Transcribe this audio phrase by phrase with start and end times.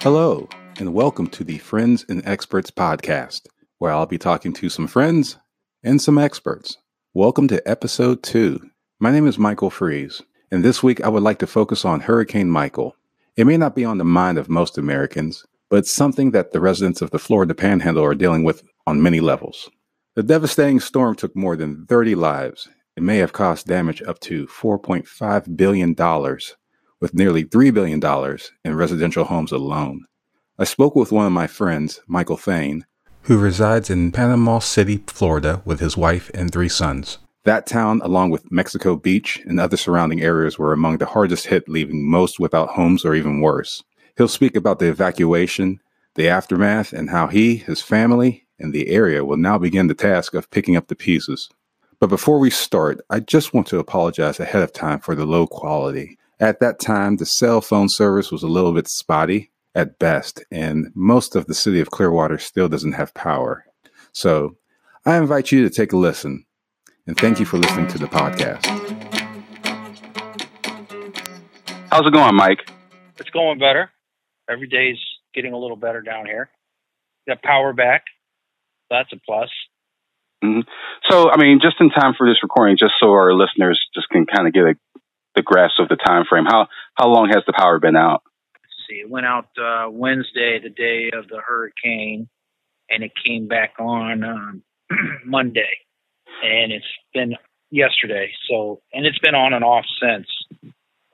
[0.00, 3.42] Hello, and welcome to the Friends and Experts podcast,
[3.78, 5.36] where I'll be talking to some friends
[5.82, 6.76] and some experts.
[7.14, 8.70] Welcome to episode two.
[9.00, 12.48] My name is Michael Freeze, and this week I would like to focus on Hurricane
[12.48, 12.96] Michael.
[13.36, 16.60] It may not be on the mind of most Americans, but it's something that the
[16.60, 19.68] residents of the Florida Panhandle are dealing with on many levels.
[20.14, 22.68] The devastating storm took more than 30 lives.
[22.98, 25.94] It may have caused damage up to $4.5 billion
[26.98, 30.06] with nearly $3 billion in residential homes alone.
[30.58, 32.86] I spoke with one of my friends, Michael Thane,
[33.22, 37.18] who resides in Panama City, Florida, with his wife and three sons.
[37.44, 41.68] That town, along with Mexico Beach and other surrounding areas, were among the hardest hit,
[41.68, 43.84] leaving most without homes or even worse.
[44.16, 45.78] He'll speak about the evacuation,
[46.16, 50.34] the aftermath, and how he, his family, and the area will now begin the task
[50.34, 51.48] of picking up the pieces.
[52.00, 55.48] But before we start, I just want to apologize ahead of time for the low
[55.48, 56.16] quality.
[56.38, 60.92] At that time, the cell phone service was a little bit spotty at best, and
[60.94, 63.64] most of the city of Clearwater still doesn't have power.
[64.12, 64.56] So
[65.04, 66.46] I invite you to take a listen,
[67.08, 68.64] and thank you for listening to the podcast.
[71.90, 72.70] How's it going, Mike?
[73.18, 73.90] It's going better.
[74.48, 74.98] Every day's
[75.34, 76.48] getting a little better down here.
[77.26, 78.04] Got power back.
[78.88, 79.50] That's a plus.
[80.44, 80.60] Mm-hmm.
[81.10, 84.26] So, I mean, just in time for this recording, just so our listeners just can
[84.26, 84.74] kind of get a
[85.38, 86.44] the grasp of the time frame.
[86.44, 88.22] How how long has the power been out?
[88.54, 92.28] Let's see, it went out uh, Wednesday, the day of the hurricane,
[92.90, 94.62] and it came back on um,
[95.24, 95.78] Monday,
[96.42, 97.34] and it's been
[97.70, 98.32] yesterday.
[98.50, 100.26] So, and it's been on and off since.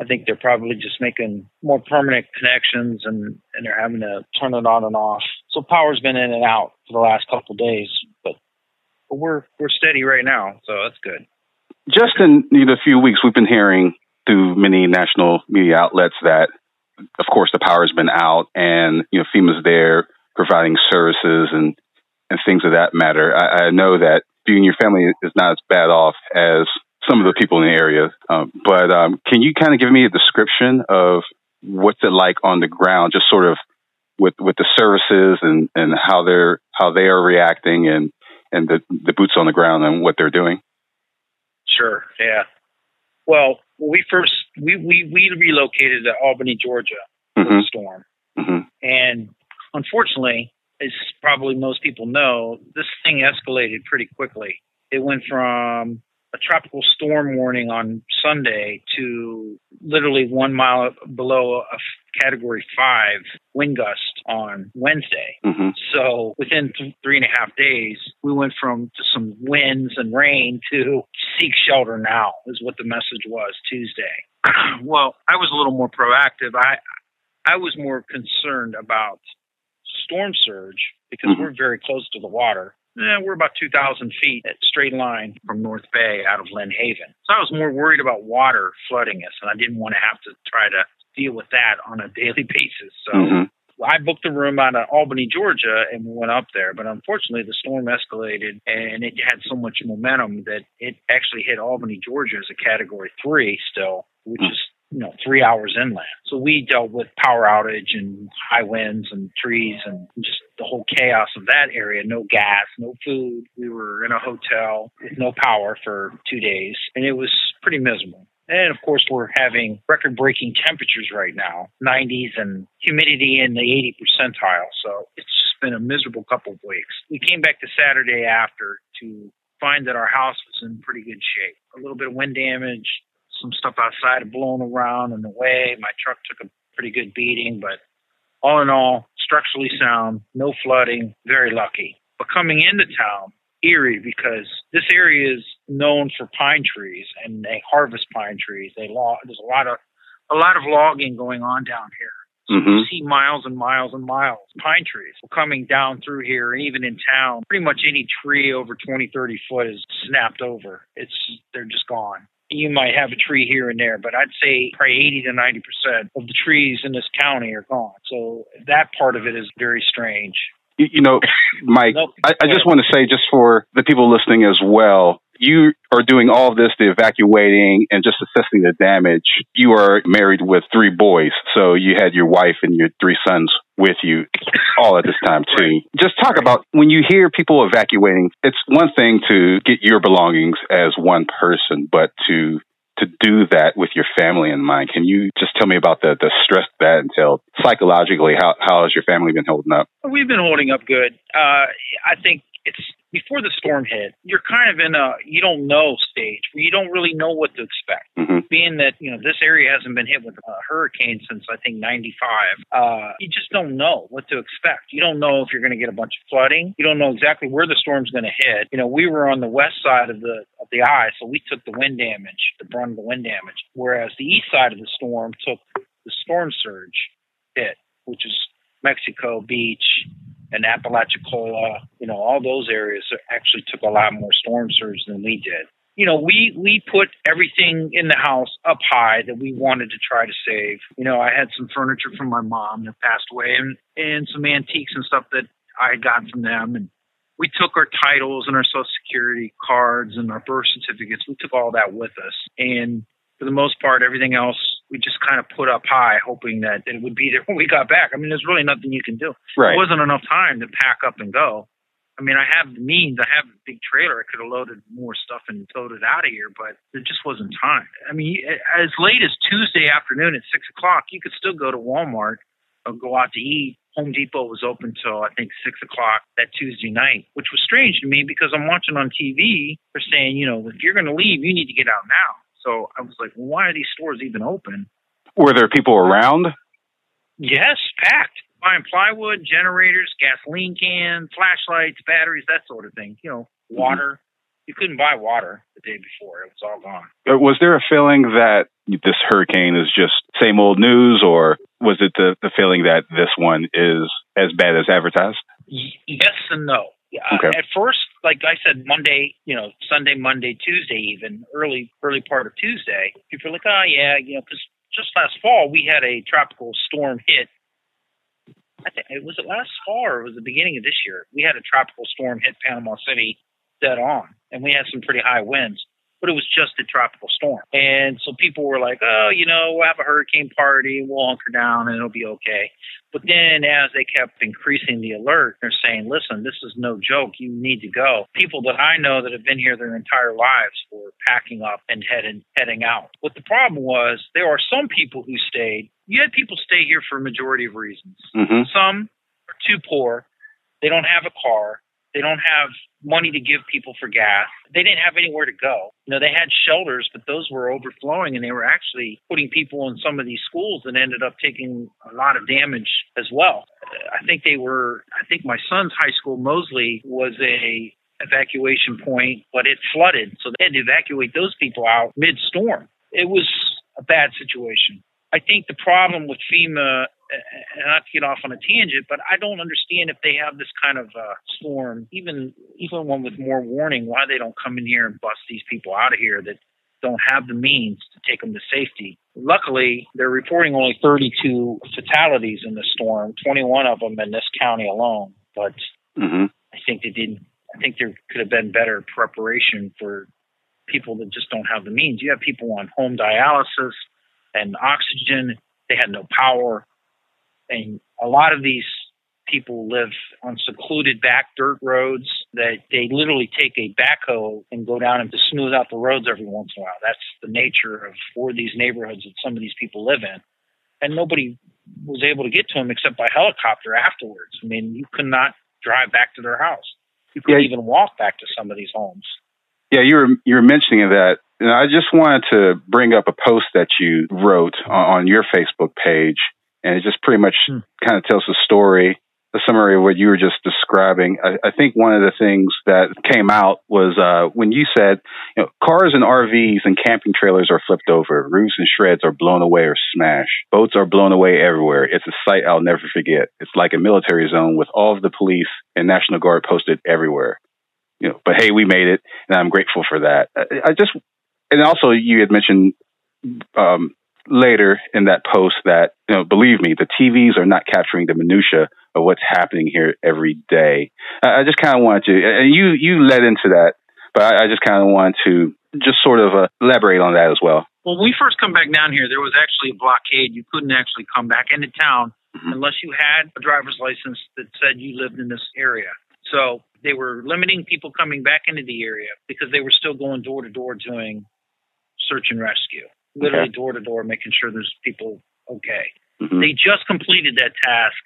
[0.01, 4.55] I think they're probably just making more permanent connections, and and they're having to turn
[4.55, 5.23] it on and off.
[5.51, 7.89] So power's been in and out for the last couple days,
[9.15, 11.27] but we're we're steady right now, so that's good.
[11.89, 13.95] Just in you know, a few weeks, we've been hearing
[14.27, 16.49] through many national media outlets that,
[16.99, 21.77] of course, the power has been out and, you know, FEMA's there providing services and,
[22.31, 23.37] and things of that matter.
[23.37, 26.67] I, I know that you and your family is not as bad off as
[27.09, 28.15] some of the people in the area.
[28.31, 31.23] Um, but um, can you kind of give me a description of
[31.63, 33.59] what's it like on the ground, just sort of
[34.19, 38.11] with with the services and, and how they're how they are reacting and
[38.55, 40.61] and the, the boots on the ground and what they're doing?
[41.69, 42.05] Sure.
[42.19, 42.45] Yeah.
[43.27, 46.95] Well, we first we we, we relocated to Albany, Georgia,
[47.37, 47.49] mm-hmm.
[47.49, 48.05] for the storm,
[48.39, 48.59] mm-hmm.
[48.83, 49.31] and
[49.73, 50.91] unfortunately, as
[51.23, 54.61] probably most people know, this thing escalated pretty quickly.
[54.91, 56.03] It went from
[56.35, 61.79] a tropical storm warning on Sunday to literally one mile below a
[62.21, 63.21] category five
[63.55, 65.39] wind gust on Wednesday.
[65.45, 65.71] Mm-hmm.
[65.95, 70.61] So within th- three and a half days, we went from some winds and rain
[70.73, 71.03] to
[71.39, 74.25] seek shelter now, is what the message was Tuesday.
[74.83, 76.55] well, I was a little more proactive.
[76.55, 76.77] I
[77.47, 79.21] I was more concerned about
[80.05, 81.43] storm surge because mm-hmm.
[81.43, 83.75] we're very close to the water Eh, we're about 2,000
[84.23, 87.11] feet at straight line from North Bay out of Lynn Haven.
[87.27, 90.21] So I was more worried about water flooding us, and I didn't want to have
[90.23, 90.87] to try to
[91.17, 92.95] deal with that on a daily basis.
[93.07, 93.83] So mm-hmm.
[93.83, 96.75] I booked a room out of Albany, Georgia, and we went up there.
[96.75, 101.59] But unfortunately, the storm escalated, and it had so much momentum that it actually hit
[101.59, 104.53] Albany, Georgia as a Category Three still, which mm-hmm.
[104.53, 104.59] is
[104.95, 106.07] you know, three hours inland.
[106.27, 110.85] So we dealt with power outage and high winds and trees and just the whole
[110.97, 112.03] chaos of that area.
[112.05, 113.45] No gas, no food.
[113.57, 117.79] We were in a hotel with no power for two days, and it was pretty
[117.79, 118.29] miserable.
[118.49, 123.61] And of course, we're having record breaking temperatures right now 90s and humidity in the
[123.61, 124.69] 80 percentile.
[124.85, 126.95] So it's just been a miserable couple of weeks.
[127.11, 131.23] We came back to Saturday after to find that our house was in pretty good
[131.23, 131.57] shape.
[131.77, 132.87] A little bit of wind damage,
[133.41, 135.77] some stuff outside blown around in the way.
[135.81, 137.81] My truck took a pretty good beating, but
[138.43, 141.97] all in all, structurally sound, no flooding, very lucky.
[142.19, 147.63] But coming into town, eerie because this area is known for pine trees and they
[147.71, 148.73] harvest pine trees.
[148.77, 149.79] They log, there's a lot of
[150.31, 152.09] a lot of logging going on down here.
[152.47, 152.71] So mm-hmm.
[152.71, 156.63] you see miles and miles and miles of pine trees coming down through here and
[156.63, 157.43] even in town.
[157.49, 160.87] Pretty much any tree over 20, 30 foot is snapped over.
[160.97, 161.13] It's
[161.53, 164.97] they're just gone you might have a tree here and there, but I'd say probably
[165.07, 167.95] 80 to 90 percent of the trees in this county are gone.
[168.11, 170.35] So that part of it is very strange.
[170.79, 171.21] You, you know,
[171.63, 172.11] Mike, nope.
[172.25, 176.03] I, I just want to say, just for the people listening as well, you are
[176.03, 179.25] doing all of this, the evacuating and just assessing the damage.
[179.55, 183.53] You are married with three boys, so you had your wife and your three sons
[183.77, 184.27] with you
[184.79, 185.65] all at this time too.
[185.65, 185.83] Right.
[186.01, 186.43] Just talk right.
[186.43, 191.27] about when you hear people evacuating, it's one thing to get your belongings as one
[191.41, 192.61] person, but to
[192.99, 194.91] to do that with your family in mind.
[194.93, 198.35] Can you just tell me about the, the stress that entailed psychologically?
[198.39, 199.89] How, how has your family been holding up?
[200.09, 201.19] We've been holding up good.
[201.35, 201.67] Uh,
[202.07, 202.81] I think it's
[203.13, 206.71] before the storm hit, you're kind of in a you don't know stage where you
[206.71, 208.09] don't really know what to expect.
[208.19, 208.47] Mm-hmm.
[208.51, 211.79] Being that you know this area hasn't been hit with a hurricane since I think
[211.79, 212.17] '95,
[212.73, 214.93] uh, you just don't know what to expect.
[214.93, 216.75] You don't know if you're going to get a bunch of flooding.
[216.79, 218.69] You don't know exactly where the storm's going to hit.
[218.73, 221.43] You know, we were on the west side of the of the eye, so we
[221.51, 224.79] took the wind damage, the brunt of the wind damage, whereas the east side of
[224.79, 227.11] the storm took the storm surge
[227.55, 228.35] hit, which is
[228.83, 230.05] Mexico Beach,
[230.55, 235.23] and Apalachicola, you know, all those areas actually took a lot more storm surge than
[235.23, 235.65] we did.
[235.97, 239.97] You know, we we put everything in the house up high that we wanted to
[239.97, 240.81] try to save.
[240.99, 244.45] You know, I had some furniture from my mom that passed away, and and some
[244.45, 245.45] antiques and stuff that
[245.81, 246.91] I had gotten from them, and
[247.39, 251.25] we took our titles and our social security cards and our birth certificates.
[251.27, 253.07] We took all that with us, and
[253.39, 254.61] for the most part, everything else
[254.91, 257.67] we just kind of put up high, hoping that it would be there when we
[257.67, 258.11] got back.
[258.13, 259.33] I mean, there's really nothing you can do.
[259.57, 259.73] Right.
[259.73, 261.67] There wasn't enough time to pack up and go.
[262.19, 263.19] I mean, I have the means.
[263.19, 264.23] I have a big trailer.
[264.23, 267.27] I could have loaded more stuff and towed it out of here, but there just
[267.27, 267.89] wasn't time.
[268.09, 268.39] I mean,
[268.79, 272.39] as late as Tuesday afternoon at six o'clock, you could still go to Walmart
[272.87, 273.79] or go out to eat.
[273.97, 277.99] Home Depot was open till I think six o'clock that Tuesday night, which was strange
[278.03, 279.79] to me because I'm watching on TV.
[279.95, 282.31] They're saying, you know, if you're going to leave, you need to get out now.
[282.63, 284.87] So I was like, well, why are these stores even open?
[285.37, 286.47] Were there people around?
[287.39, 288.39] Yes, packed.
[288.65, 293.19] Buying plywood, generators, gasoline cans, flashlights, batteries, that sort of thing.
[293.23, 293.77] You know, mm-hmm.
[293.77, 294.09] water.
[294.17, 294.21] Mm-hmm.
[294.67, 296.41] You couldn't buy water the day before.
[296.41, 297.05] It was all gone.
[297.29, 301.99] Uh, was there a feeling that this hurricane is just same old news, or was
[302.01, 304.09] it the, the feeling that this one is
[304.39, 305.37] as bad as advertised?
[305.69, 306.97] Yes and no.
[307.15, 307.49] Okay.
[307.49, 312.23] Uh, at first, like I said, Monday, you know, Sunday, Monday, Tuesday, even early, early
[312.27, 314.61] part of Tuesday, people are like, oh yeah, you know, because
[314.95, 317.49] just last fall we had a tropical storm hit.
[318.87, 321.27] I think it was it last fall or was the beginning of this year.
[321.33, 323.39] We had a tropical storm hit Panama City
[323.81, 325.85] dead on, and we had some pretty high winds
[326.25, 327.61] but it was just a tropical storm.
[327.75, 331.53] And so people were like, oh, you know, we'll have a hurricane party, we'll hunker
[331.53, 332.73] down and it'll be okay.
[333.13, 337.33] But then as they kept increasing the alert, they're saying, listen, this is no joke.
[337.39, 338.25] You need to go.
[338.35, 342.03] People that I know that have been here their entire lives were packing up and
[342.03, 343.11] heading, heading out.
[343.21, 345.91] What the problem was, there are some people who stayed.
[346.07, 348.17] You had people stay here for a majority of reasons.
[348.35, 348.63] Mm-hmm.
[348.73, 349.11] Some
[349.51, 350.25] are too poor.
[350.81, 351.83] They don't have a car.
[352.15, 352.71] They don't have
[353.03, 354.47] money to give people for gas.
[354.73, 355.91] They didn't have anywhere to go.
[356.07, 359.89] You know, they had shelters, but those were overflowing and they were actually putting people
[359.89, 362.89] in some of these schools that ended up taking a lot of damage
[363.19, 363.65] as well.
[364.13, 369.43] I think they were, I think my son's high school, Mosley, was a evacuation point,
[369.53, 370.37] but it flooded.
[370.43, 372.89] So they had to evacuate those people out mid storm.
[373.13, 373.49] It was
[373.99, 375.03] a bad situation.
[375.33, 377.07] I think the problem with FEMA
[377.87, 380.71] not to get off on a tangent, but I don't understand if they have this
[380.83, 384.87] kind of uh, storm, even even one with more warning, why they don't come in
[384.87, 386.59] here and bust these people out of here that
[387.03, 389.19] don't have the means to take them to safety.
[389.37, 394.89] Luckily, they're reporting only 32 fatalities in the storm, 21 of them in this county
[394.89, 395.35] alone.
[395.55, 395.75] But
[396.19, 396.47] mm-hmm.
[396.73, 397.45] I think they didn't.
[397.75, 400.29] I think there could have been better preparation for
[400.87, 402.23] people that just don't have the means.
[402.23, 403.93] You have people on home dialysis
[404.55, 405.57] and oxygen.
[405.89, 406.87] They had no power
[407.69, 408.85] and a lot of these
[409.47, 410.11] people live
[410.43, 415.31] on secluded back dirt roads that they literally take a backhoe and go down and
[415.31, 416.95] to smooth out the roads every once in a while.
[417.03, 420.41] That's the nature of where these neighborhoods that some of these people live in.
[421.03, 421.59] And nobody
[422.07, 424.59] was able to get to them except by helicopter afterwards.
[424.63, 425.53] I mean, you could not
[425.83, 426.85] drive back to their house.
[427.35, 427.69] You couldn't yeah.
[427.69, 429.27] even walk back to some of these homes.
[429.91, 433.33] Yeah, you were you were mentioning that, and I just wanted to bring up a
[433.33, 436.39] post that you wrote on, on your Facebook page
[436.85, 437.79] and it just pretty much hmm.
[438.05, 439.19] kind of tells the story,
[439.55, 441.39] the summary of what you were just describing.
[441.43, 445.21] I, I think one of the things that came out was uh, when you said,
[445.57, 449.33] you know, cars and RVs and camping trailers are flipped over, roofs and shreds are
[449.33, 452.05] blown away or smashed, boats are blown away everywhere.
[452.05, 453.49] It's a sight I'll never forget.
[453.61, 457.61] It's like a military zone with all of the police and National Guard posted everywhere.
[458.19, 460.49] You know, but hey, we made it, and I'm grateful for that.
[460.57, 461.13] I, I just,
[461.71, 462.95] and also you had mentioned
[463.77, 464.15] um,
[464.49, 468.35] later in that post that, you know, believe me, the TVs are not capturing the
[468.35, 471.11] minutia of what's happening here every day.
[471.43, 473.95] I, I just kind of wanted to, and you you led into that,
[474.35, 477.51] but I, I just kind of wanted to just sort of uh, elaborate on that
[477.51, 477.87] as well.
[478.05, 480.53] Well, when we first come back down here, there was actually a blockade.
[480.53, 482.73] You couldn't actually come back into town mm-hmm.
[482.73, 486.11] unless you had a driver's license that said you lived in this area.
[486.53, 490.43] So they were limiting people coming back into the area because they were still going
[490.43, 491.47] door to door doing
[492.29, 496.11] search and rescue, literally door to door, making sure there's people okay.
[496.41, 496.61] Mm-hmm.
[496.61, 498.19] They just completed that task.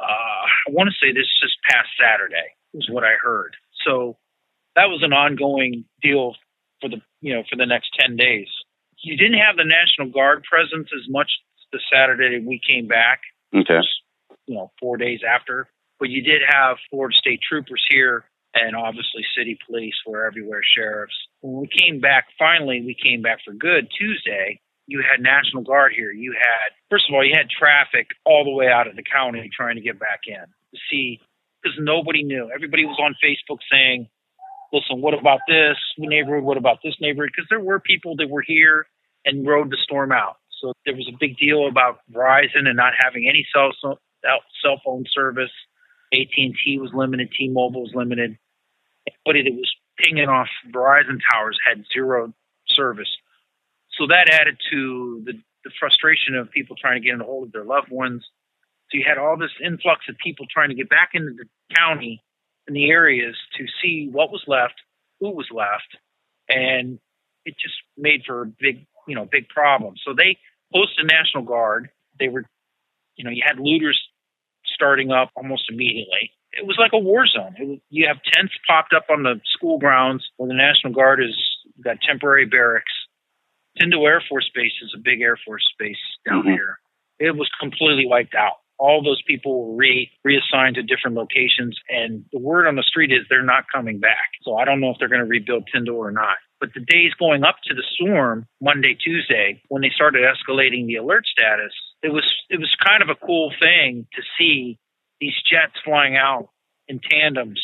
[0.00, 3.56] Uh, I want to say this just past Saturday is what I heard.
[3.86, 4.16] So
[4.76, 6.34] that was an ongoing deal
[6.80, 8.48] for the you know for the next ten days.
[9.02, 11.30] You didn't have the National Guard presence as much
[11.72, 13.20] the Saturday we came back.
[13.54, 13.80] Okay.
[14.46, 18.24] You know, four days after, but you did have Florida State troopers here,
[18.60, 21.14] and obviously city police were everywhere, sheriffs.
[21.40, 24.60] When we came back, finally, we came back for good Tuesday.
[24.86, 26.10] You had National Guard here.
[26.10, 29.50] You had, first of all, you had traffic all the way out of the county
[29.54, 31.20] trying to get back in to see,
[31.62, 32.50] because nobody knew.
[32.54, 34.08] Everybody was on Facebook saying,
[34.72, 36.44] listen, what about this neighborhood?
[36.44, 37.30] What about this neighborhood?
[37.34, 38.86] Because there were people that were here
[39.24, 40.36] and rode the storm out.
[40.60, 45.04] So there was a big deal about Verizon and not having any cell cell phone
[45.12, 45.50] service.
[46.12, 48.38] AT&T was limited, T-Mobile was limited,
[49.06, 52.32] it, it was pinging off Verizon towers had zero
[52.68, 53.10] service.
[53.98, 55.32] So that added to the,
[55.64, 58.24] the frustration of people trying to get in a hold of their loved ones.
[58.90, 61.44] So you had all this influx of people trying to get back into the
[61.76, 62.22] county
[62.66, 64.74] in the areas to see what was left,
[65.20, 65.96] who was left,
[66.48, 66.98] and
[67.44, 69.94] it just made for a big, you know, big problem.
[70.06, 70.38] So they
[70.72, 71.90] posted National Guard.
[72.18, 72.44] They were,
[73.16, 73.98] you know, you had looters
[74.64, 76.30] starting up almost immediately.
[76.58, 77.54] It was like a war zone.
[77.58, 81.36] Was, you have tents popped up on the school grounds where the National Guard has
[81.82, 82.92] got temporary barracks.
[83.78, 85.96] Tyndall Air Force Base is a big Air Force base
[86.28, 86.50] down mm-hmm.
[86.50, 86.78] here.
[87.20, 91.76] It was completely wiped out all those people were re- reassigned to different locations.
[91.88, 94.38] And the word on the street is they're not coming back.
[94.42, 96.38] So I don't know if they're going to rebuild Tyndall or not.
[96.60, 100.96] But the days going up to the storm, Monday, Tuesday, when they started escalating the
[100.96, 101.72] alert status,
[102.02, 104.78] it was it was kind of a cool thing to see
[105.20, 106.48] these jets flying out
[106.86, 107.60] in tandems.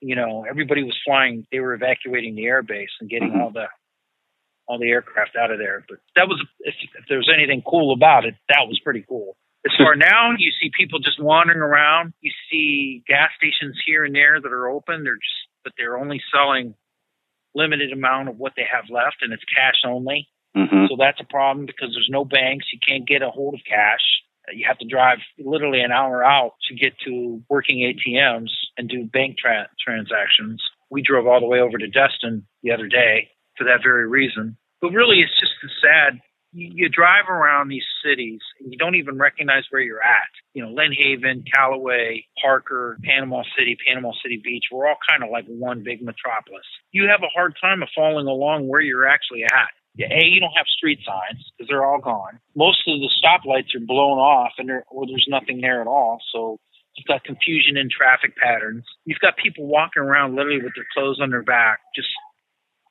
[0.00, 1.46] You know, everybody was flying.
[1.52, 3.40] They were evacuating the airbase and getting mm-hmm.
[3.40, 3.66] all the
[4.66, 5.84] all the aircraft out of there.
[5.88, 9.36] But that was if, if there was anything cool about it, that was pretty cool.
[9.64, 12.14] As far now, you see people just wandering around.
[12.20, 15.04] You see gas stations here and there that are open.
[15.04, 16.74] They're just, but they're only selling
[17.54, 20.28] limited amount of what they have left, and it's cash only.
[20.56, 20.86] Mm-hmm.
[20.90, 22.66] So that's a problem because there's no banks.
[22.72, 24.02] You can't get a hold of cash.
[24.52, 29.04] You have to drive literally an hour out to get to working ATMs and do
[29.04, 30.62] bank tra- transactions.
[30.90, 34.56] We drove all the way over to Destin the other day for that very reason.
[34.80, 36.20] But really, it's just a sad
[36.52, 40.28] you, drive around these cities and you don't even recognize where you're at.
[40.54, 45.30] You know, Lynn Haven, Callaway, Parker, Panama City, Panama City Beach, we're all kind of
[45.30, 46.66] like one big metropolis.
[46.92, 49.70] You have a hard time of following along where you're actually at.
[49.98, 52.40] A, you don't have street signs because they're all gone.
[52.56, 56.18] Most of the stoplights are blown off and there, or there's nothing there at all.
[56.32, 56.58] So
[56.94, 58.84] You've got confusion in traffic patterns.
[59.06, 62.08] You've got people walking around literally with their clothes on their back, just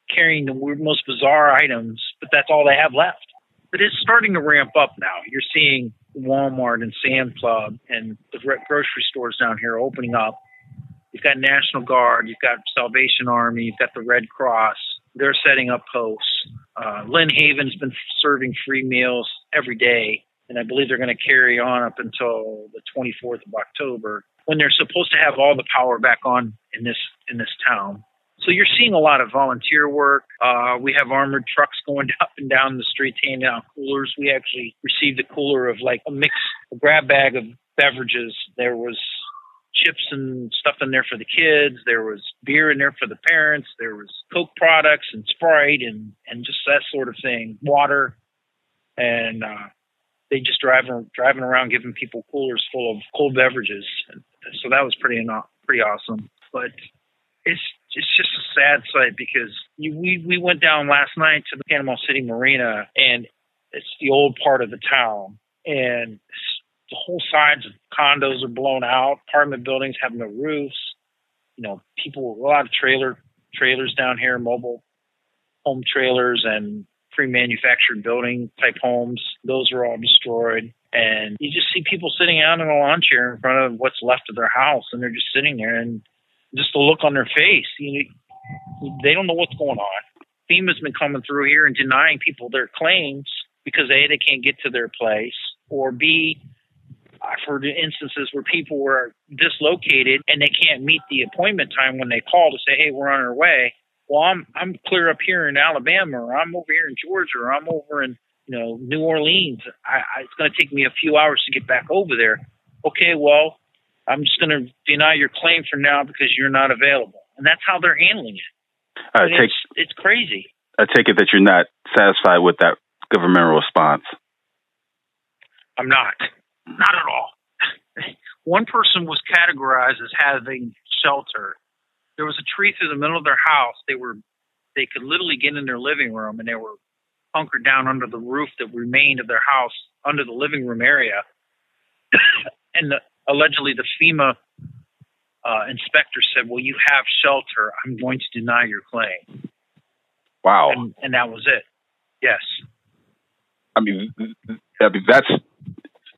[0.10, 3.22] carrying the most bizarre items, but that's all they have left
[3.72, 5.24] but it's starting to ramp up now.
[5.28, 10.38] You're seeing Walmart and Sam Club and the grocery stores down here opening up.
[11.14, 14.78] You've got National Guard, you've got Salvation Army, you've got the Red Cross.
[15.16, 16.48] They're setting up posts.
[16.76, 21.24] Uh, Lynn Haven's been serving free meals every day, and I believe they're going to
[21.28, 25.64] carry on up until the 24th of October when they're supposed to have all the
[25.76, 26.98] power back on in this
[27.28, 28.04] in this town.
[28.44, 30.24] So you're seeing a lot of volunteer work.
[30.42, 34.14] Uh, we have armored trucks going up and down the streets handing out coolers.
[34.18, 36.34] We actually received a cooler of like a mix,
[36.74, 37.44] a grab bag of
[37.78, 38.36] beverages.
[38.58, 39.00] There was
[39.74, 41.82] chips and stuff in there for the kids.
[41.86, 43.68] There was beer in there for the parents.
[43.80, 47.58] There was Coke products and Sprite and and just that sort of thing.
[47.62, 48.18] Water,
[48.98, 49.70] and uh,
[50.30, 53.86] they just driving driving around giving people coolers full of cold beverages.
[54.64, 55.26] So that was pretty
[55.66, 56.30] pretty awesome.
[56.52, 56.72] But
[57.46, 57.62] it's
[57.94, 61.64] it's just a sad sight because you, we we went down last night to the
[61.70, 63.28] Panama City Marina and
[63.72, 66.20] it's the old part of the town and
[66.92, 70.78] the whole sides of condos are blown out, apartment buildings have no roofs.
[71.58, 73.18] You know, people a lot of trailer
[73.56, 74.84] trailers down here, mobile
[75.66, 79.22] home trailers and pre-manufactured building type homes.
[79.44, 80.74] Those are all destroyed.
[80.94, 84.00] And you just see people sitting out in a lawn chair in front of what's
[84.02, 85.76] left of their house, and they're just sitting there.
[85.76, 86.02] And
[86.56, 87.68] just the look on their face.
[87.80, 88.06] You
[88.82, 90.02] know, they don't know what's going on.
[90.52, 93.30] FEMA's been coming through here and denying people their claims
[93.64, 95.36] because A, they can't get to their place,
[95.70, 96.42] or B,
[97.22, 102.10] I've heard instances where people were dislocated and they can't meet the appointment time when
[102.10, 103.74] they call to say, "Hey, we're on our way."
[104.08, 107.54] Well, I'm I'm clear up here in Alabama, or I'm over here in Georgia, or
[107.54, 109.62] I'm over in you know New Orleans.
[109.86, 112.48] I, I, it's going to take me a few hours to get back over there.
[112.86, 113.58] Okay, well,
[114.08, 117.22] I'm just going to deny your claim for now because you're not available.
[117.38, 118.42] And that's how they're handling it.
[119.16, 120.54] It takes, it's, it's crazy.
[120.78, 122.78] I take it that you're not satisfied with that
[123.14, 124.04] governmental response.
[125.78, 126.14] I'm not.
[126.68, 127.30] Not at all.
[128.44, 131.56] One person was categorized as having shelter.
[132.18, 133.76] There was a tree through the middle of their house.
[133.88, 134.16] They were
[134.76, 136.76] they could literally get in their living room and they were
[137.36, 139.74] hunkered down under the roof that remained of their house
[140.06, 141.24] under the living room area.
[142.76, 144.36] and the, allegedly the FEMA
[145.44, 147.72] uh, inspector said, "Well, you have shelter.
[147.86, 149.50] I'm going to deny your claim."
[150.44, 150.72] Wow.
[150.72, 151.64] And, and that was it.
[152.22, 152.40] Yes.
[153.76, 155.28] I mean, I mean, that's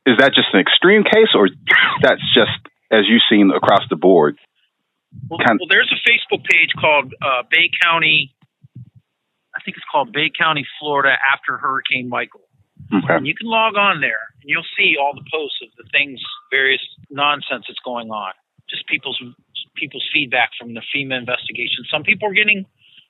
[0.06, 1.48] is that just an extreme case, or
[2.02, 2.52] that's just
[2.90, 4.38] as you've seen across the board?
[5.28, 8.34] Well, kind of- well there's a Facebook page called uh, Bay County.
[9.56, 12.42] I think it's called Bay County, Florida, after Hurricane Michael.
[12.92, 13.14] Okay.
[13.14, 16.20] And you can log on there, and you'll see all the posts of the things,
[16.50, 18.32] various nonsense that's going on.
[18.68, 19.20] Just people's
[19.76, 21.84] people's feedback from the FEMA investigation.
[21.90, 22.66] Some people are getting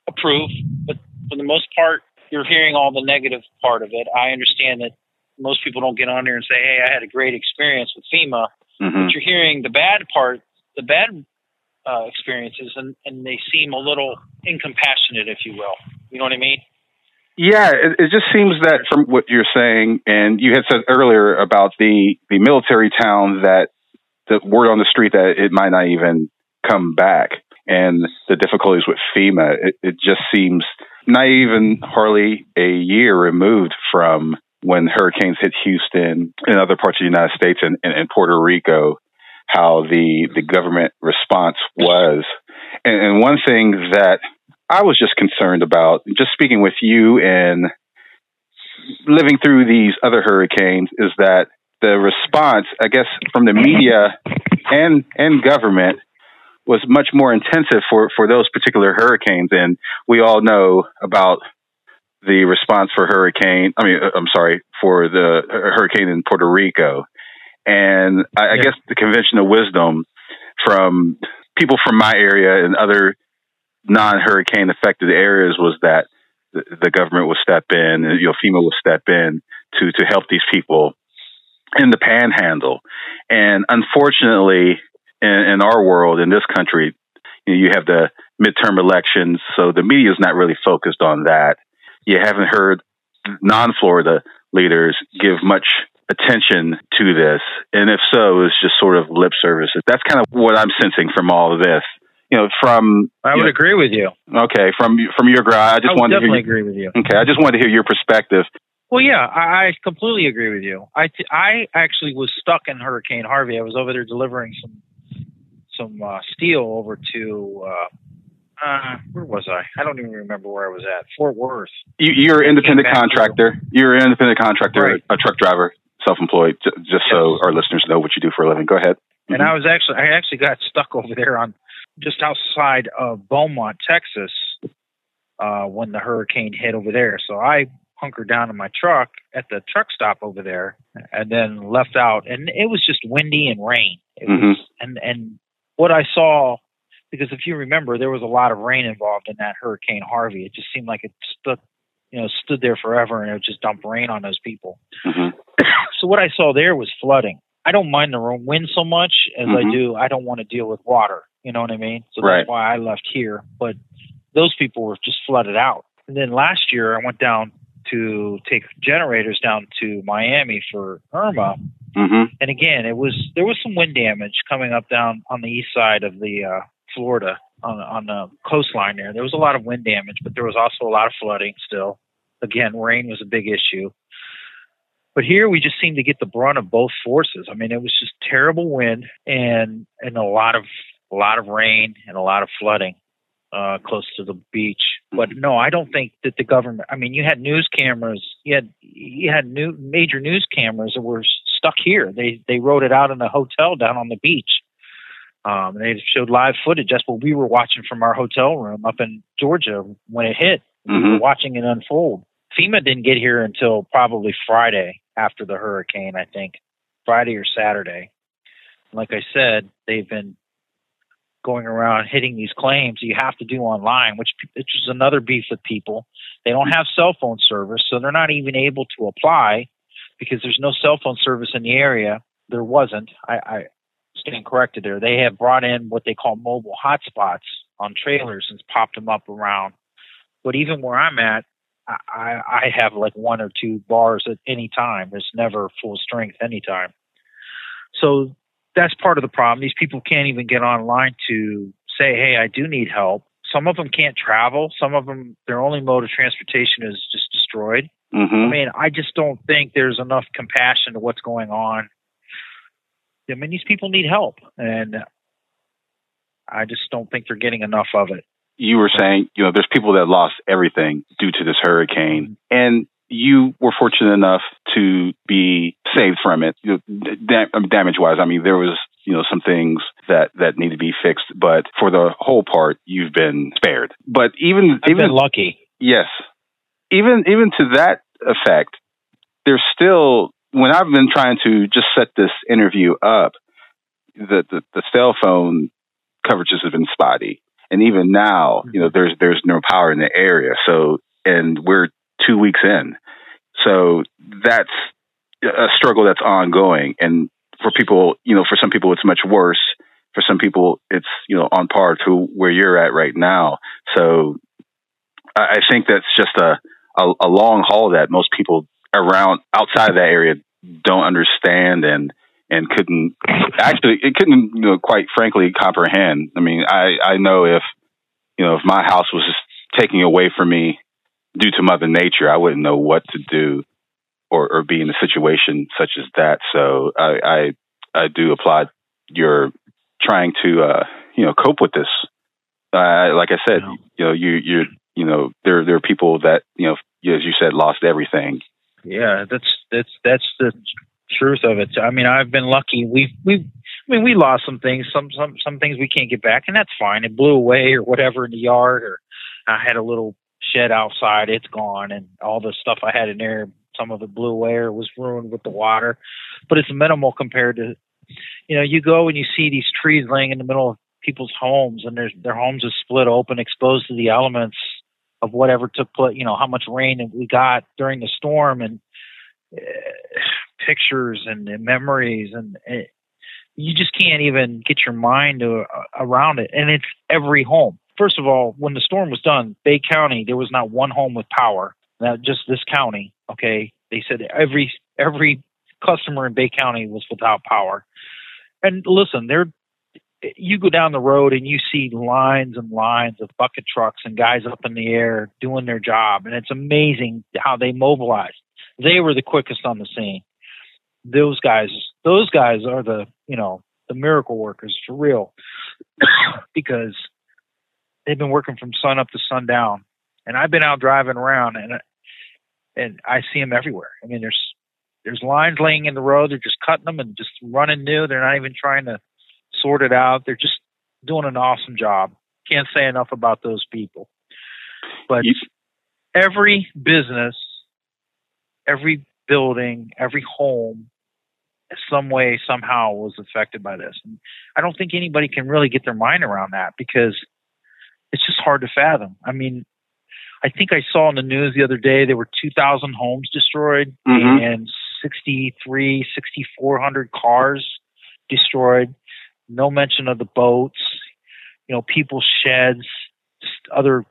[0.07, 0.53] approved,
[0.87, 0.97] but
[1.29, 4.07] for the most part, you're hearing all the negative part of it.
[4.15, 4.93] I understand that
[5.39, 8.05] most people don't get on there and say, "Hey, I had a great experience with
[8.13, 8.47] FEMA,"
[8.81, 9.07] mm-hmm.
[9.07, 10.41] but you're hearing the bad part,
[10.77, 11.25] the bad
[11.87, 15.75] uh, experiences, and and they seem a little incompassionate, if you will.
[16.11, 16.59] You know what I mean?
[17.37, 21.37] Yeah, it, it just seems that from what you're saying, and you had said earlier
[21.37, 23.69] about the the military town that
[24.29, 26.31] the word on the street that it might not even
[26.69, 27.31] come back,
[27.67, 29.57] and the difficulties with FEMA.
[29.61, 30.65] It, it just seems
[31.07, 37.05] not even hardly a year removed from when hurricanes hit Houston and other parts of
[37.05, 38.97] the United States and, and, and Puerto Rico,
[39.47, 42.25] how the, the government response was.
[42.83, 44.21] And, and one thing that
[44.71, 47.67] I was just concerned about, just speaking with you and
[49.07, 51.49] living through these other hurricanes, is that
[51.83, 54.19] the response, I guess, from the media
[54.71, 55.99] and and government
[56.67, 59.51] was much more intensive for, for those particular hurricanes.
[59.53, 59.77] And
[60.09, 61.41] we all know about
[62.27, 63.73] the response for hurricane.
[63.77, 67.05] I mean, uh, I'm sorry for the hurricane in Puerto Rico,
[67.67, 70.05] and I, I guess the conventional wisdom
[70.65, 71.19] from
[71.59, 73.17] people from my area and other
[73.85, 76.07] non-hurricane affected areas was that
[76.53, 79.43] the, government would step in, and you know, FEMA would step in
[79.79, 80.93] to to help these people
[81.77, 82.81] in the Panhandle.
[83.29, 84.79] And unfortunately,
[85.21, 86.95] in, in our world, in this country,
[87.47, 88.11] you, know, you have the
[88.41, 91.57] midterm elections, so the media is not really focused on that
[92.07, 92.83] you haven't heard
[93.41, 95.67] non-Florida leaders give much
[96.11, 97.41] attention to this,
[97.73, 99.71] and if so, it's just sort of lip service.
[99.87, 101.83] That's kind of what I'm sensing from all of this.
[102.31, 104.11] You know, from I would know, agree with you.
[104.29, 106.91] Okay, from from your grad, I just I wanted definitely to hear, agree with you.
[106.91, 108.45] Okay, I just wanted to hear your perspective.
[108.91, 110.87] Well, yeah, I, I completely agree with you.
[110.95, 113.59] I, t- I actually was stuck in Hurricane Harvey.
[113.59, 114.83] I was over there delivering some
[115.77, 117.97] some uh, steel over to uh,
[118.65, 119.63] uh, where was I?
[119.81, 121.07] I don't even remember where I was at.
[121.17, 121.71] Fort Worth.
[121.99, 123.61] You, are an independent contractor.
[123.71, 125.03] You're an independent contractor, right.
[125.11, 125.75] a truck driver,
[126.07, 126.57] self-employed.
[126.63, 127.03] Just yes.
[127.11, 128.67] so our listeners know what you do for a living.
[128.67, 128.97] Go ahead.
[129.29, 129.49] And mm-hmm.
[129.49, 131.55] I was actually, I actually got stuck over there on
[131.99, 134.33] just outside of Beaumont, Texas,
[135.39, 137.19] uh, when the hurricane hit over there.
[137.27, 140.77] So I hunkered down in my truck at the truck stop over there,
[141.13, 142.29] and then left out.
[142.31, 143.99] And it was just windy and rain.
[144.17, 144.49] It mm-hmm.
[144.49, 145.39] was, and and
[145.77, 146.59] what I saw
[147.15, 150.45] because if you remember, there was a lot of rain involved in that Hurricane Harvey.
[150.45, 151.61] It just seemed like it stood,
[152.11, 154.81] you know, stood there forever, and it would just dump rain on those people.
[155.07, 155.37] Mm-hmm.
[156.01, 157.39] so what I saw there was flooding.
[157.65, 159.69] I don't mind the wind so much as mm-hmm.
[159.69, 159.95] I do.
[159.95, 161.23] I don't want to deal with water.
[161.45, 162.05] You know what I mean?
[162.13, 162.39] So right.
[162.39, 163.45] that's why I left here.
[163.59, 163.77] But
[164.35, 165.85] those people were just flooded out.
[166.09, 167.53] And then last year, I went down
[167.91, 171.57] to take generators down to Miami for Irma.
[171.97, 172.35] Mm-hmm.
[172.41, 175.69] And again, it was there was some wind damage coming up down on the east
[175.73, 176.61] side of the uh,
[176.95, 179.13] Florida on, on the coastline there.
[179.13, 181.55] There was a lot of wind damage, but there was also a lot of flooding
[181.65, 181.99] still.
[182.43, 183.91] Again, rain was a big issue.
[185.15, 187.49] But here we just seemed to get the brunt of both forces.
[187.51, 190.65] I mean, it was just terrible wind and and a lot of
[191.13, 192.97] a lot of rain and a lot of flooding
[193.55, 194.83] uh, close to the beach.
[195.13, 196.89] But no, I don't think that the government.
[196.91, 198.25] I mean, you had news cameras.
[198.43, 201.23] You had you had new major news cameras that were
[201.57, 202.13] stuck here.
[202.13, 204.51] They they wrote it out in a hotel down on the beach.
[205.45, 206.89] Um, they showed live footage.
[206.91, 210.63] That's what we were watching from our hotel room up in Georgia when it hit.
[210.89, 210.93] Mm-hmm.
[210.93, 211.23] We were mm-hmm.
[211.23, 212.25] watching it unfold.
[212.59, 216.55] FEMA didn't get here until probably Friday after the hurricane, I think,
[217.05, 218.11] Friday or Saturday.
[218.93, 220.37] Like I said, they've been
[221.45, 225.45] going around hitting these claims you have to do online, which, which is another beef
[225.51, 226.07] with people.
[226.45, 229.69] They don't have cell phone service, so they're not even able to apply
[230.19, 232.23] because there's no cell phone service in the area.
[232.49, 233.11] There wasn't.
[233.29, 233.65] I, I
[234.17, 235.01] stand corrected there.
[235.01, 237.47] They have brought in what they call mobile hotspots
[237.79, 239.75] on trailers and popped them up around.
[240.43, 241.45] But even where I'm at,
[241.87, 245.11] I, I have like one or two bars at any time.
[245.13, 246.93] It's never full strength anytime.
[248.01, 248.35] So
[248.75, 249.61] that's part of the problem.
[249.61, 253.77] These people can't even get online to say, "Hey, I do need help." Some of
[253.77, 254.73] them can't travel.
[254.81, 257.89] Some of them, their only mode of transportation is just destroyed.
[258.13, 258.35] Mm-hmm.
[258.35, 261.89] I mean, I just don't think there's enough compassion to what's going on.
[263.31, 264.97] I mean, these people need help, and
[266.49, 268.25] I just don't think they're getting enough of it.
[268.57, 272.57] You were saying, you know, there's people that lost everything due to this hurricane, mm-hmm.
[272.57, 274.43] and you were fortunate enough
[274.75, 278.19] to be saved from it, you know, damage wise.
[278.21, 281.67] I mean, there was you know some things that that need to be fixed, but
[281.79, 283.93] for the whole part, you've been spared.
[284.07, 285.59] But even I've even lucky.
[285.79, 286.07] Yes,
[286.91, 288.77] even even to that effect,
[289.45, 293.33] there's still when I've been trying to just set this interview up,
[294.15, 295.71] the the, the cell phone
[296.27, 298.95] coverages have been spotty, and even now, you know, mm-hmm.
[298.95, 300.53] there's there's no power in the area.
[300.67, 301.89] So, and we're
[302.27, 302.97] two weeks in,
[303.65, 304.05] so
[304.45, 304.71] that's
[305.43, 306.95] a struggle that's ongoing.
[307.01, 307.29] And
[307.61, 309.61] for people, you know, for some people it's much worse.
[310.15, 313.59] For some people, it's you know on par to where you're at right now.
[313.97, 314.37] So,
[315.37, 316.61] I think that's just a
[316.97, 320.35] a, a long haul that most people around outside of that area
[320.83, 322.13] don't understand and
[322.51, 323.17] and couldn't
[323.59, 326.31] actually it couldn't you know quite frankly comprehend.
[326.37, 327.63] I mean, I I know if
[328.39, 330.79] you know if my house was just taking away from me
[331.39, 333.65] due to Mother Nature, I wouldn't know what to do
[334.31, 336.39] or or be in a situation such as that.
[336.53, 337.51] So I I,
[337.95, 338.69] I do applaud
[339.09, 339.51] your
[340.01, 340.85] trying to uh,
[341.17, 341.89] you know cope with this.
[342.73, 343.63] Uh, like I said,
[343.99, 344.63] you know you you
[344.95, 348.41] you know there there are people that you know as you said lost everything.
[348.85, 350.53] Yeah, that's that's that's the
[351.19, 351.71] truth of it.
[351.81, 352.87] I mean, I've been lucky.
[352.87, 354.87] We've we I mean, we lost some things.
[354.93, 357.05] Some some some things we can't get back, and that's fine.
[357.05, 358.99] It blew away or whatever in the yard, or
[359.47, 361.29] I had a little shed outside.
[361.29, 364.55] It's gone, and all the stuff I had in there, some of it blew away
[364.55, 365.99] or was ruined with the water.
[366.49, 367.75] But it's minimal compared to,
[368.49, 371.33] you know, you go and you see these trees laying in the middle of people's
[371.39, 374.57] homes, and their their homes are split open, exposed to the elements
[375.25, 376.17] of whatever took place.
[376.17, 378.81] You know, how much rain we got during the storm, and
[379.57, 379.61] uh,
[380.67, 382.87] pictures and, and memories and, and
[383.57, 385.65] you just can't even get your mind to,
[385.99, 386.51] around it.
[386.53, 387.79] And it's every home.
[387.97, 391.15] First of all when the storm was done bay county there was not one home
[391.15, 391.75] with power.
[392.01, 393.73] Now just this county okay?
[393.91, 395.43] They said every every
[395.85, 397.85] customer in bay county was without power.
[398.63, 399.47] And listen there
[400.37, 404.17] you go down the road and you see lines and lines of bucket trucks and
[404.17, 408.35] guys up in the air doing their job and it's amazing how they mobilize
[408.79, 410.23] they were the quickest on the scene.
[411.05, 411.69] Those guys,
[412.05, 415.35] those guys are the, you know, the miracle workers for real,
[416.55, 416.97] because
[418.07, 419.85] they've been working from sun up to sundown.
[420.27, 421.73] And I've been out driving around, and
[422.77, 423.91] and I see them everywhere.
[424.03, 424.41] I mean, there's
[425.05, 426.31] there's lines laying in the road.
[426.31, 428.07] They're just cutting them and just running new.
[428.07, 428.99] They're not even trying to
[429.65, 430.23] sort it out.
[430.25, 430.61] They're just
[431.05, 432.13] doing an awesome job.
[432.49, 434.09] Can't say enough about those people.
[435.09, 435.25] But
[436.15, 437.35] every business
[438.67, 440.91] every building, every home,
[441.91, 443.99] some way, somehow was affected by this.
[444.05, 444.19] And
[444.57, 447.17] I don't think anybody can really get their mind around that because
[448.13, 449.17] it's just hard to fathom.
[449.25, 449.65] I mean,
[450.43, 453.97] I think I saw in the news the other day there were 2,000 homes destroyed
[454.07, 454.45] mm-hmm.
[454.45, 454.71] and
[455.03, 457.67] 63, 6,400 cars
[458.29, 458.95] destroyed.
[459.49, 460.79] No mention of the boats,
[461.69, 462.87] you know, people's sheds,
[463.41, 464.05] just other,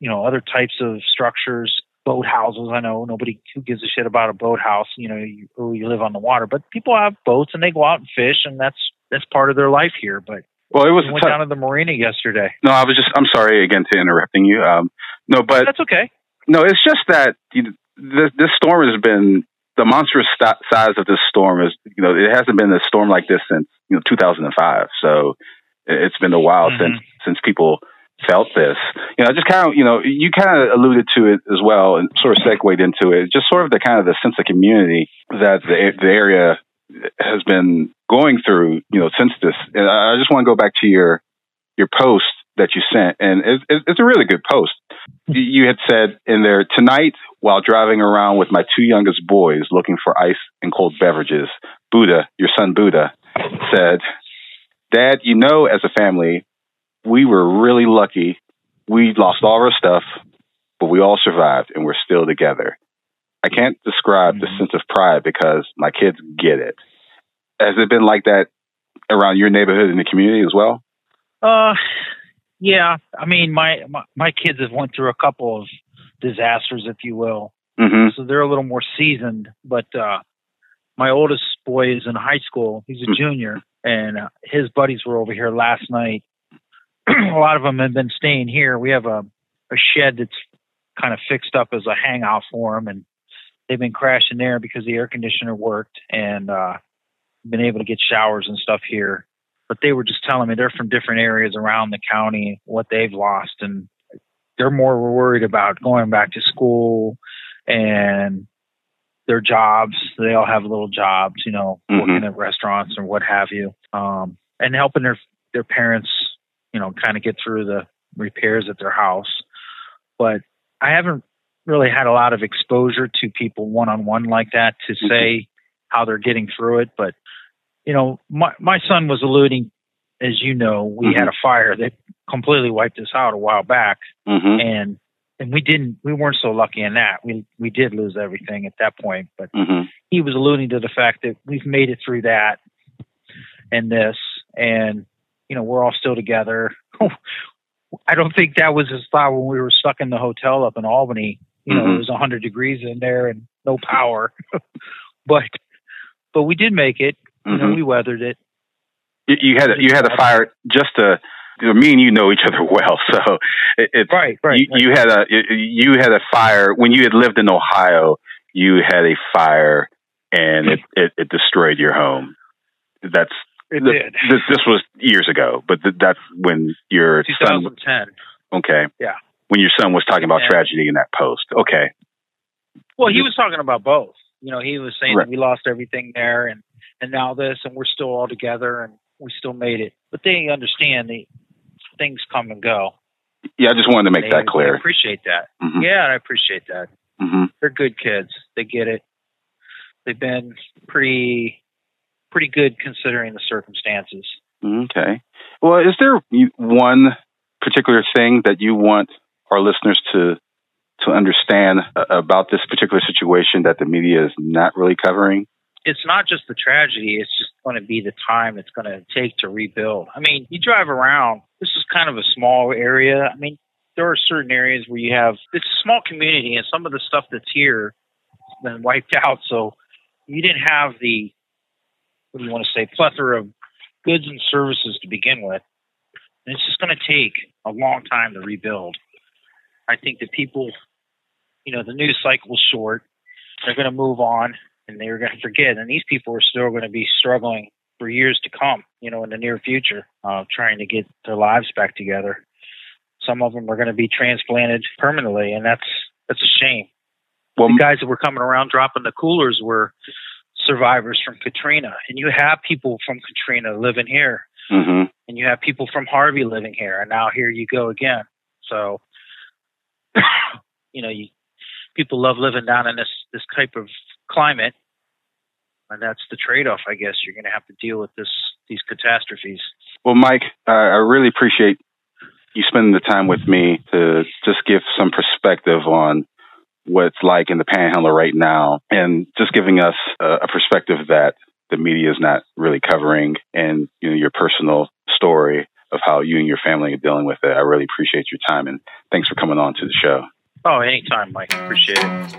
[0.00, 2.70] you know, other types of structures boat houses.
[2.72, 5.74] I know nobody who gives a shit about a boat house, you know, you, or
[5.74, 8.46] you live on the water, but people have boats and they go out and fish,
[8.46, 8.78] and that's
[9.10, 10.22] that's part of their life here.
[10.26, 12.48] But well, it was we went down to the marina yesterday.
[12.64, 13.10] No, I was just.
[13.14, 14.62] I'm sorry again to interrupting you.
[14.62, 14.90] Um,
[15.28, 16.10] no, but that's okay.
[16.46, 19.44] No, it's just that you, this, this storm has been
[19.78, 21.72] the monstrous st- size of this storm is.
[21.96, 24.52] You know, it hasn't been a storm like this since you know 2005.
[25.00, 25.34] So
[25.86, 26.82] it's been a while mm-hmm.
[26.82, 27.78] since since people
[28.26, 28.76] felt this.
[29.16, 31.96] You know, just kind of, you know, you kind of alluded to it as well
[31.96, 33.30] and sort of segued into it.
[33.32, 36.58] Just sort of the kind of the sense of community that the, the area
[37.20, 39.54] has been going through, you know, since this.
[39.74, 41.22] And I just want to go back to your
[41.76, 44.72] your post that you sent, and it's, it's a really good post.
[45.26, 49.96] You had said in there tonight while driving around with my two youngest boys looking
[50.02, 51.48] for ice and cold beverages.
[51.90, 53.12] Buddha, your son Buddha,
[53.74, 54.00] said,
[54.92, 56.44] "Dad, you know, as a family,
[57.04, 58.38] we were really lucky.
[58.88, 60.02] We lost all our stuff,
[60.80, 62.78] but we all survived and we're still together.
[63.44, 64.40] I can't describe mm-hmm.
[64.40, 66.74] the sense of pride because my kids get it.
[67.60, 68.46] Has it been like that
[69.10, 70.82] around your neighborhood in the community as well?
[71.42, 71.74] Uh,
[72.60, 72.96] yeah.
[73.16, 75.68] I mean, my, my, my kids have went through a couple of
[76.20, 77.52] disasters, if you will.
[77.78, 78.08] Mm-hmm.
[78.16, 79.48] So they're a little more seasoned.
[79.64, 80.18] But uh,
[80.96, 82.84] my oldest boy is in high school.
[82.86, 83.22] He's a mm-hmm.
[83.22, 86.24] junior, and uh, his buddies were over here last night.
[87.08, 88.78] a lot of them have been staying here.
[88.78, 89.24] We have a,
[89.72, 90.30] a shed that's
[91.00, 93.04] kind of fixed up as a hangout for them, and
[93.68, 96.78] they've been crashing there because the air conditioner worked and uh,
[97.48, 99.24] been able to get showers and stuff here.
[99.68, 103.12] But they were just telling me they're from different areas around the county, what they've
[103.12, 103.88] lost, and
[104.56, 107.18] they're more worried about going back to school
[107.66, 108.46] and
[109.26, 109.94] their jobs.
[110.18, 112.00] They all have little jobs, you know, mm-hmm.
[112.00, 115.18] working at restaurants or what have you, um, and helping their
[115.52, 116.08] their parents,
[116.72, 119.32] you know, kind of get through the repairs at their house.
[120.18, 120.40] But
[120.80, 121.24] I haven't
[121.66, 125.08] really had a lot of exposure to people one on one like that to mm-hmm.
[125.08, 125.48] say
[125.88, 126.88] how they're getting through it.
[126.96, 127.14] But
[127.88, 129.70] you know, my my son was alluding,
[130.20, 131.18] as you know, we mm-hmm.
[131.18, 131.92] had a fire that
[132.28, 133.96] completely wiped us out a while back,
[134.28, 134.60] mm-hmm.
[134.60, 134.98] and
[135.38, 138.74] and we didn't we weren't so lucky in that we we did lose everything at
[138.78, 139.86] that point but mm-hmm.
[140.10, 142.56] he was alluding to the fact that we've made it through that
[143.70, 144.16] and this
[144.56, 145.06] and
[145.48, 146.72] you know we're all still together
[148.08, 150.76] i don't think that was his thought when we were stuck in the hotel up
[150.76, 151.94] in albany you know mm-hmm.
[151.94, 154.32] it was 100 degrees in there and no power
[155.26, 155.44] but
[156.34, 157.16] but we did make it
[157.48, 157.74] you mm-hmm.
[157.74, 158.38] we weathered it
[159.26, 161.20] you, you had a, you had a fire just to
[161.62, 163.38] me and you know each other well, so
[163.76, 164.58] it, it's right, right.
[164.58, 164.80] You, right.
[164.80, 168.16] you had a you had a fire when you had lived in Ohio.
[168.52, 169.88] You had a fire,
[170.32, 172.36] and it it, it destroyed your home.
[173.02, 173.32] That's
[173.70, 174.14] it the, did.
[174.30, 177.76] This, this was years ago, but th- that's when your 2010.
[177.84, 178.06] Son,
[178.58, 178.92] okay.
[178.98, 179.14] Yeah.
[179.48, 181.44] When your son was talking about tragedy in that post.
[181.52, 181.92] Okay.
[182.98, 184.14] Well, he was talking about both.
[184.40, 185.24] You know, he was saying right.
[185.24, 186.62] that we lost everything there, and
[187.00, 189.92] and now this, and we're still all together, and we still made it.
[190.10, 191.26] But they understand the
[191.98, 192.92] things come and go.
[193.58, 194.74] Yeah, I just wanted to make they, that clear.
[194.74, 195.48] I appreciate that.
[195.62, 195.82] Mm-hmm.
[195.82, 196.88] Yeah, I appreciate that.
[197.20, 197.44] Mm-hmm.
[197.60, 198.30] They're good kids.
[198.56, 199.02] They get it.
[200.06, 200.54] They've been
[200.86, 201.62] pretty
[202.30, 204.26] pretty good considering the circumstances.
[204.64, 205.22] Okay.
[205.62, 206.20] Well, is there
[206.56, 207.16] one
[207.60, 209.10] particular thing that you want
[209.50, 210.36] our listeners to
[211.00, 215.46] to understand uh, about this particular situation that the media is not really covering?
[215.88, 219.04] it's not just the tragedy, it's just going to be the time it's going to
[219.14, 220.08] take to rebuild.
[220.14, 223.22] I mean, you drive around, this is kind of a small area.
[223.22, 223.58] I mean,
[223.96, 227.24] there are certain areas where you have a small community and some of the stuff
[227.32, 227.94] that's here
[228.30, 229.38] has been wiped out.
[229.48, 229.72] So
[230.26, 231.32] you didn't have the
[232.32, 233.48] what do you want to say, plethora of
[234.04, 235.62] goods and services to begin with.
[236.46, 237.32] And it's just going to take
[237.64, 238.96] a long time to rebuild.
[239.88, 240.70] I think that people,
[241.68, 243.02] you know, the news cycle is short.
[243.62, 244.54] They're going to move on
[244.88, 245.76] and they're going to forget.
[245.76, 249.22] And these people are still going to be struggling for years to come, you know,
[249.22, 252.38] in the near future, uh, trying to get their lives back together.
[253.20, 255.84] Some of them are going to be transplanted permanently, and that's
[256.26, 256.86] that's a shame.
[257.58, 259.92] Well, the guys that were coming around dropping the coolers were
[260.64, 265.10] survivors from Katrina, and you have people from Katrina living here, mm-hmm.
[265.28, 268.22] and you have people from Harvey living here, and now here you go again.
[268.70, 269.00] So,
[270.92, 271.28] you know, you
[271.98, 273.88] people love living down in this this type of
[274.30, 274.74] climate,
[275.90, 276.80] and that's the trade-off.
[276.88, 278.30] I guess you're going to have to deal with this
[278.68, 279.60] these catastrophes.
[280.04, 281.78] Well, Mike, uh, I really appreciate
[282.54, 286.26] you spending the time with me to just give some perspective on
[286.86, 291.08] what it's like in the Panhandle right now, and just giving us a, a perspective
[291.08, 291.34] that
[291.70, 296.38] the media is not really covering, and you know your personal story of how you
[296.38, 297.48] and your family are dealing with it.
[297.48, 298.80] I really appreciate your time, and
[299.10, 300.22] thanks for coming on to the show.
[300.64, 301.52] Oh, anytime, Mike.
[301.52, 302.34] Appreciate it.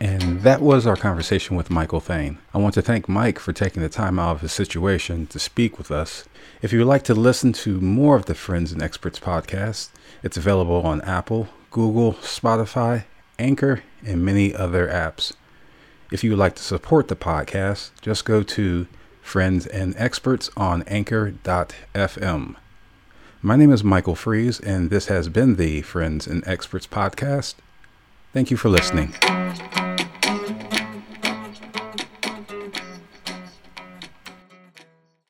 [0.00, 2.38] And that was our conversation with Michael Thane.
[2.54, 5.76] I want to thank Mike for taking the time out of his situation to speak
[5.76, 6.24] with us.
[6.62, 9.90] If you would like to listen to more of the Friends and Experts podcast,
[10.22, 13.04] it's available on Apple, Google, Spotify,
[13.38, 15.32] Anchor, and many other apps.
[16.12, 18.86] If you would like to support the podcast, just go to
[19.20, 22.56] Friends and Experts on Anchor.fm.
[23.40, 27.54] My name is Michael Fries, and this has been the Friends and Experts podcast.
[28.32, 29.14] Thank you for listening.